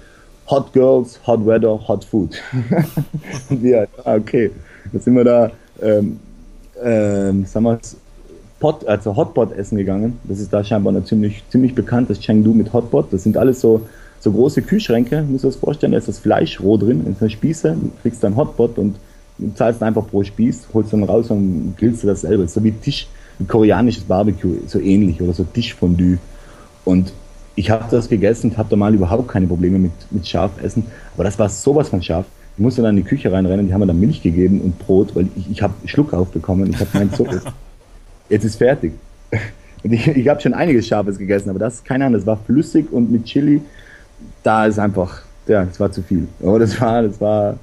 [0.53, 2.39] Hot Girls, Hot Weather, Hot Food.
[3.49, 4.51] und wir, okay,
[4.91, 6.19] jetzt sind wir da, ähm,
[6.83, 7.79] ähm, sagen wir
[8.59, 10.19] Pot, also Hotpot essen gegangen.
[10.25, 13.11] Das ist da scheinbar noch ziemlich, ziemlich bekannt, das Chengdu mit Hotpot.
[13.11, 13.81] Das sind alles so,
[14.19, 17.29] so große Kühlschränke, muss du das vorstellen, da ist das Fleisch roh drin, in einer
[17.31, 18.95] Spieße, du kriegst dann Hotpot und
[19.55, 22.47] zahlst einfach pro Spieß, holst dann raus und grillst du das selber.
[22.47, 23.07] So wie Tisch,
[23.39, 26.19] ein koreanisches Barbecue, so ähnlich oder so Tischfondue.
[26.85, 27.11] Und
[27.55, 30.85] ich habe das gegessen und habe da mal überhaupt keine Probleme mit, mit Schafessen.
[31.13, 32.25] Aber das war sowas von scharf.
[32.55, 35.15] Ich musste dann in die Küche reinrennen, die haben mir dann Milch gegeben und Brot,
[35.15, 36.69] weil ich, ich habe Schluck aufbekommen.
[36.69, 37.41] Ich habe meinen Zucker.
[38.29, 38.93] Jetzt ist fertig.
[39.83, 42.91] Und ich, ich habe schon einiges Scharfes gegessen, aber das, keine Ahnung, das war flüssig
[42.91, 43.61] und mit Chili,
[44.41, 46.27] da ist einfach, ja, das war zu viel.
[46.41, 47.57] Aber das war, das war,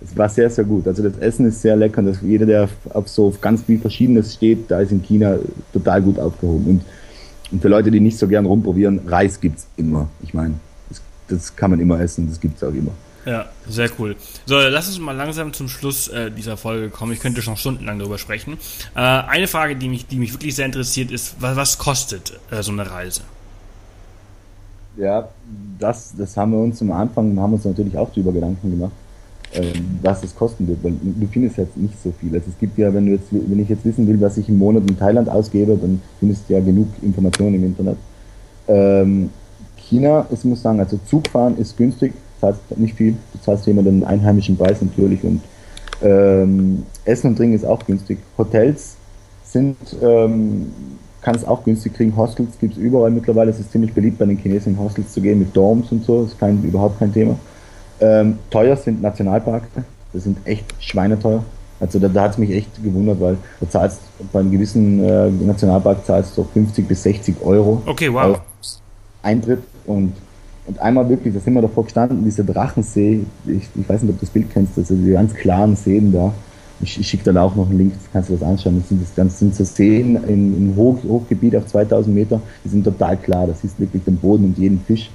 [0.00, 0.86] das war sehr, sehr gut.
[0.86, 3.78] Also das Essen ist sehr lecker und das, jeder, der auf so auf ganz viel
[3.78, 5.36] Verschiedenes steht, da ist in China
[5.72, 6.66] total gut aufgehoben.
[6.66, 6.82] Und,
[7.50, 10.08] und für Leute, die nicht so gern rumprobieren, Reis gibt's immer.
[10.22, 10.54] Ich meine,
[10.88, 12.92] das, das kann man immer essen, das gibt's auch immer.
[13.24, 14.14] Ja, sehr cool.
[14.46, 17.12] So, lass uns mal langsam zum Schluss äh, dieser Folge kommen.
[17.12, 18.56] Ich könnte schon stundenlang darüber sprechen.
[18.94, 22.62] Äh, eine Frage, die mich, die mich wirklich sehr interessiert, ist, was, was kostet äh,
[22.62, 23.22] so eine Reise?
[24.96, 25.28] Ja,
[25.78, 28.92] das, das haben wir uns am Anfang, haben uns natürlich auch darüber Gedanken gemacht,
[29.54, 32.34] ähm, was es kosten wird, weil du findest jetzt nicht so viel.
[32.34, 34.58] Also es gibt ja, wenn du jetzt, wenn ich jetzt wissen will, was ich im
[34.58, 37.96] Monat in Thailand ausgebe, dann findest du ja genug Informationen im Internet.
[38.68, 39.30] Ähm,
[39.76, 44.04] China, ich muss sagen, also Zugfahren ist günstig, zahlst nicht viel, du zahlst immer den
[44.04, 45.40] einheimischen Preis natürlich und
[46.02, 48.18] ähm, Essen und Trinken ist auch günstig.
[48.36, 48.96] Hotels
[49.44, 50.66] sind, ähm,
[51.22, 52.16] kannst auch günstig kriegen.
[52.16, 53.50] Hostels gibt es überall mittlerweile.
[53.50, 56.24] Es ist ziemlich beliebt, bei den Chinesen in Hostels zu gehen mit Dorms und so.
[56.24, 57.38] Ist kein, überhaupt kein Thema.
[58.00, 59.68] Ähm, teuer sind Nationalparks.
[60.12, 61.44] Das sind echt schweineteuer.
[61.78, 64.00] Also da, da hat es mich echt gewundert, weil du zahlst
[64.32, 67.82] bei einem gewissen äh, Nationalpark zahlst du 50 bis 60 Euro.
[67.84, 68.40] Okay, wow.
[69.22, 70.14] Eintritt und
[70.66, 74.18] und einmal wirklich, da sind wir davor gestanden, dieser Drachensee, ich, ich weiß nicht, ob
[74.18, 76.32] du das Bild kennst, also die ganz klaren Seen da.
[76.80, 78.80] Ich, ich schicke da auch noch einen Link, kannst du das anschauen.
[78.80, 82.68] Das sind, das ganz, sind so Seen im, im Hoch, Hochgebiet auf 2000 Meter, die
[82.68, 85.08] sind total klar, das ist wirklich den Boden und jeden Fisch.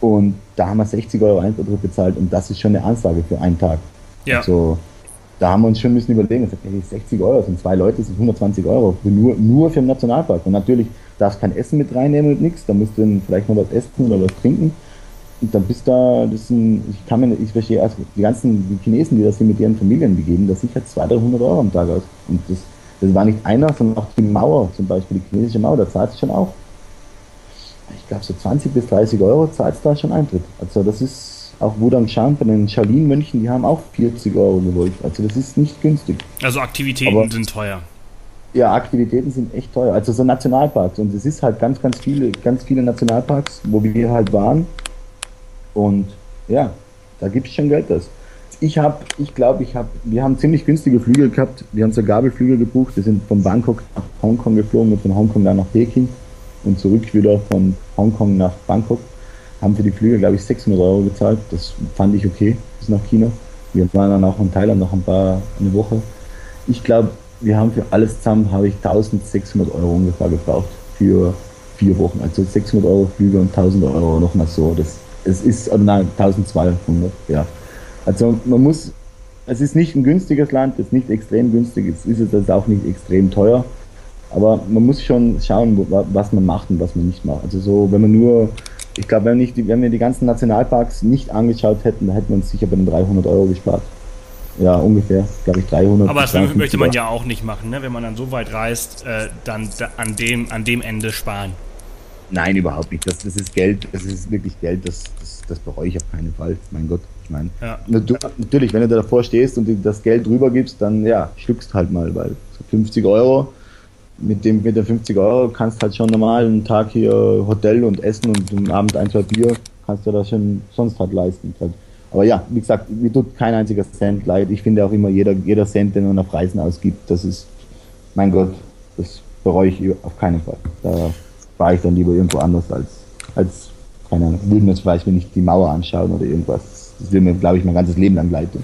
[0.00, 3.40] Und da haben wir 60 Euro Eintritt bezahlt und das ist schon eine Ansage für
[3.40, 3.78] einen Tag.
[4.24, 4.38] Ja.
[4.38, 4.76] Also,
[5.38, 8.06] da haben wir uns schon müssen überlegen, gesagt, hey, 60 Euro, sind zwei Leute, das
[8.06, 10.44] sind 120 Euro, nur, nur für den Nationalpark.
[10.46, 10.86] Und natürlich
[11.18, 14.06] darfst kein Essen mit reinnehmen und nichts, da musst du dann vielleicht noch was essen
[14.06, 14.72] oder was trinken.
[15.42, 19.18] Und dann bist da, das sind, ich kann mir, ich verstehe, also die ganzen Chinesen,
[19.18, 22.02] die das hier mit ihren Familien begeben, das sichert 200, 300 Euro am Tag aus.
[22.28, 22.58] Und das,
[23.02, 26.10] das war nicht einer, sondern auch die Mauer, zum Beispiel die chinesische Mauer, da zahlt
[26.10, 26.48] es schon auch.
[28.06, 30.42] Ich glaube, so 20 bis 30 Euro zahlt es da schon Eintritt.
[30.60, 34.92] Also das ist auch Wudang Shan von den Shaolin-Mönchen, die haben auch 40 Euro gewollt.
[35.02, 36.16] Also das ist nicht günstig.
[36.40, 37.80] Also Aktivitäten Aber, sind teuer.
[38.54, 39.92] Ja, Aktivitäten sind echt teuer.
[39.92, 41.00] Also so Nationalparks.
[41.00, 44.66] Und es ist halt ganz, ganz viele, ganz viele Nationalparks, wo wir halt waren.
[45.74, 46.06] Und
[46.46, 46.70] ja,
[47.18, 48.08] da gibt es schon Geld das.
[48.60, 51.64] Ich habe, ich glaube, ich habe, wir haben ziemlich günstige Flüge gehabt.
[51.72, 52.94] Wir haben so Gabelflüge gebucht.
[52.94, 56.08] Wir sind von Bangkok nach Hongkong geflogen und von Hongkong dann nach Peking
[56.66, 59.00] und zurück wieder von Hongkong nach Bangkok.
[59.62, 61.38] Haben für die Flüge, glaube ich, 600 Euro gezahlt.
[61.50, 63.30] Das fand ich okay bis nach China.
[63.72, 66.00] Wir waren dann auch in Thailand noch ein paar, eine Woche.
[66.66, 71.34] Ich glaube, wir haben für alles zusammen, habe ich 1600 Euro ungefähr gebraucht für
[71.76, 72.20] vier Wochen.
[72.22, 74.74] Also 600 Euro Flüge und 1000 Euro nochmal so.
[74.74, 77.46] Das, es ist, oder nein, 1200, ja.
[78.04, 78.92] Also man muss,
[79.46, 82.66] es ist nicht ein günstiges Land, es ist nicht extrem günstig, es ist jetzt auch
[82.66, 83.64] nicht extrem teuer.
[84.30, 87.44] Aber man muss schon schauen, was man macht und was man nicht macht.
[87.44, 88.50] Also so, wenn man nur,
[88.96, 92.50] ich glaube, wenn, wenn wir die ganzen Nationalparks nicht angeschaut hätten, dann hätten wir uns
[92.50, 93.82] sicher bei den 300 Euro gespart.
[94.58, 96.08] Ja, ungefähr, glaube ich, 300.
[96.08, 97.82] Aber das möchte man ja auch nicht machen, ne?
[97.82, 101.52] wenn man dann so weit reist, äh, dann da, an, dem, an dem Ende sparen.
[102.30, 103.06] Nein, überhaupt nicht.
[103.06, 106.34] Das, das ist Geld, das ist wirklich Geld, das, das, das bereue ich auf keinen
[106.34, 106.56] Fall.
[106.70, 107.50] Mein Gott, ich meine.
[107.60, 107.78] Ja.
[107.86, 111.92] Natürlich, wenn du da davor stehst und das Geld drüber gibst, dann ja, schluckst halt
[111.92, 112.34] mal, weil
[112.70, 113.52] 50 Euro,
[114.18, 118.02] mit dem mit den 50 Euro kannst halt schon normal einen Tag hier Hotel und
[118.02, 119.54] Essen und am Abend ein, zwei Bier,
[119.86, 121.54] kannst du das schon sonst halt leisten.
[122.10, 124.50] Aber ja, wie gesagt, mir tut kein einziger Cent leid.
[124.50, 127.46] Ich finde auch immer jeder, jeder Cent, den man auf Reisen ausgibt, das ist,
[128.14, 128.54] mein Gott,
[128.96, 130.56] das bereue ich auf keinen Fall.
[130.82, 131.10] Da
[131.58, 132.86] war ich dann lieber irgendwo anders als,
[133.34, 133.70] als
[134.08, 136.94] keine Ahnung, würde jetzt vielleicht, wenn ich die Mauer anschauen oder irgendwas.
[136.98, 138.62] Das will mir, glaube ich, mein ganzes Leben lang leiten.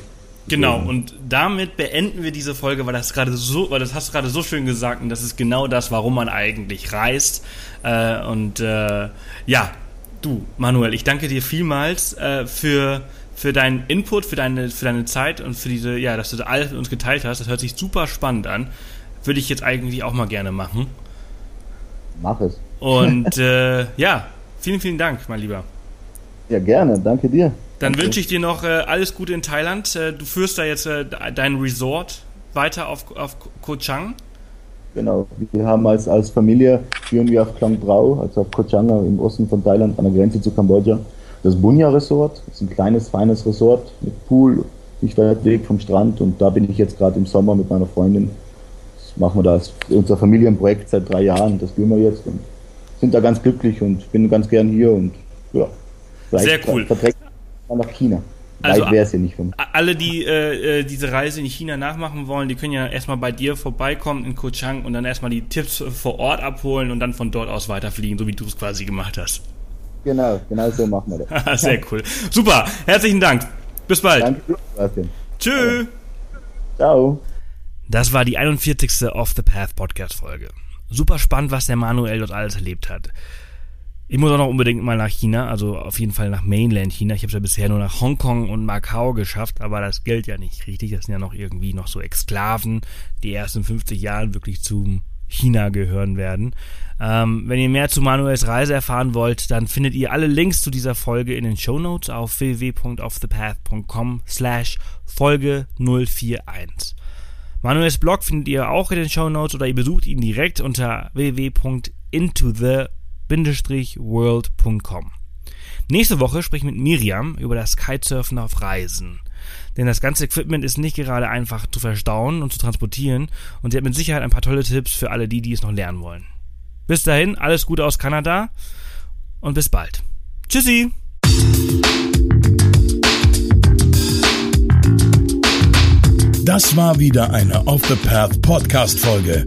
[0.48, 4.12] Genau, und damit beenden wir diese Folge, weil das gerade so, weil das hast du
[4.12, 7.44] gerade so schön gesagt und das ist genau das, warum man eigentlich reist.
[7.84, 9.08] Äh, und äh,
[9.46, 9.70] ja,
[10.20, 13.02] du, Manuel, ich danke dir vielmals äh, für
[13.34, 16.70] für deinen Input, für deine, für deine Zeit und für diese, ja, dass du alles
[16.70, 17.40] mit uns geteilt hast.
[17.40, 18.68] Das hört sich super spannend an.
[19.24, 20.86] Würde ich jetzt eigentlich auch mal gerne machen.
[22.20, 22.60] Mach es.
[22.78, 24.26] Und äh, ja,
[24.60, 25.64] vielen, vielen Dank, mein Lieber.
[26.48, 26.98] Ja, gerne.
[27.00, 27.52] Danke dir.
[27.82, 29.96] Dann wünsche ich dir noch äh, alles Gute in Thailand.
[29.96, 32.22] Äh, du führst da jetzt äh, dein Resort
[32.54, 34.14] weiter auf, auf Koh Chang.
[34.94, 35.26] Genau.
[35.50, 39.18] Wir haben als, als Familie führen wir auf Klong Brau, also auf Koh Chang im
[39.18, 41.00] Osten von Thailand an der Grenze zu Kambodscha.
[41.42, 42.40] das Bunya Resort.
[42.46, 44.64] Das ist ein kleines, feines Resort mit Pool,
[45.00, 46.20] nicht weit weg vom Strand.
[46.20, 48.30] Und da bin ich jetzt gerade im Sommer mit meiner Freundin.
[48.96, 51.58] Das machen wir da, ist unser Familienprojekt seit drei Jahren.
[51.58, 52.38] Das tun wir jetzt und
[53.00, 55.10] sind da ganz glücklich und bin ganz gern hier und
[55.52, 55.66] ja.
[56.30, 56.86] Sehr cool.
[56.86, 57.21] Verträgt
[57.68, 58.22] nach China.
[58.62, 59.52] Also wäre es ja nicht vom.
[59.72, 63.32] Alle, die äh, äh, diese Reise in China nachmachen wollen, die können ja erstmal bei
[63.32, 67.30] dir vorbeikommen in Kochang und dann erstmal die Tipps vor Ort abholen und dann von
[67.30, 69.42] dort aus weiterfliegen, so wie du es quasi gemacht hast.
[70.04, 71.60] Genau, genau so machen wir das.
[71.60, 72.02] Sehr cool.
[72.30, 73.46] Super, herzlichen Dank.
[73.88, 74.22] Bis bald.
[74.22, 74.40] Danke,
[74.74, 75.10] Sebastian.
[75.38, 75.86] Tschö.
[76.76, 77.20] Ciao.
[77.88, 79.10] Das war die 41.
[79.12, 80.48] Off the Path Podcast Folge.
[80.88, 83.08] Super spannend, was der Manuel dort alles erlebt hat.
[84.12, 87.14] Ich muss auch noch unbedingt mal nach China, also auf jeden Fall nach Mainland China.
[87.14, 90.36] Ich habe es ja bisher nur nach Hongkong und Macau geschafft, aber das gilt ja
[90.36, 90.90] nicht richtig.
[90.90, 92.82] Das sind ja noch irgendwie noch so Exklaven,
[93.22, 96.54] die erst in 50 Jahren wirklich zum China gehören werden.
[97.00, 100.70] Ähm, wenn ihr mehr zu Manuels Reise erfahren wollt, dann findet ihr alle Links zu
[100.70, 106.96] dieser Folge in den Show Notes auf www.offthepath.com slash Folge 041.
[107.62, 111.10] Manuels Blog findet ihr auch in den Show Notes oder ihr besucht ihn direkt unter
[111.14, 112.90] www.intoThe
[113.98, 115.12] world.com.
[115.90, 119.20] Nächste Woche spreche ich mit Miriam über das Kitesurfen auf Reisen.
[119.76, 123.28] Denn das ganze Equipment ist nicht gerade einfach zu verstauen und zu transportieren
[123.62, 125.72] und sie hat mit Sicherheit ein paar tolle Tipps für alle die, die es noch
[125.72, 126.26] lernen wollen.
[126.86, 128.50] Bis dahin, alles Gute aus Kanada
[129.40, 130.02] und bis bald.
[130.48, 130.92] Tschüssi!
[136.44, 139.46] Das war wieder eine Off the Path Podcast Folge.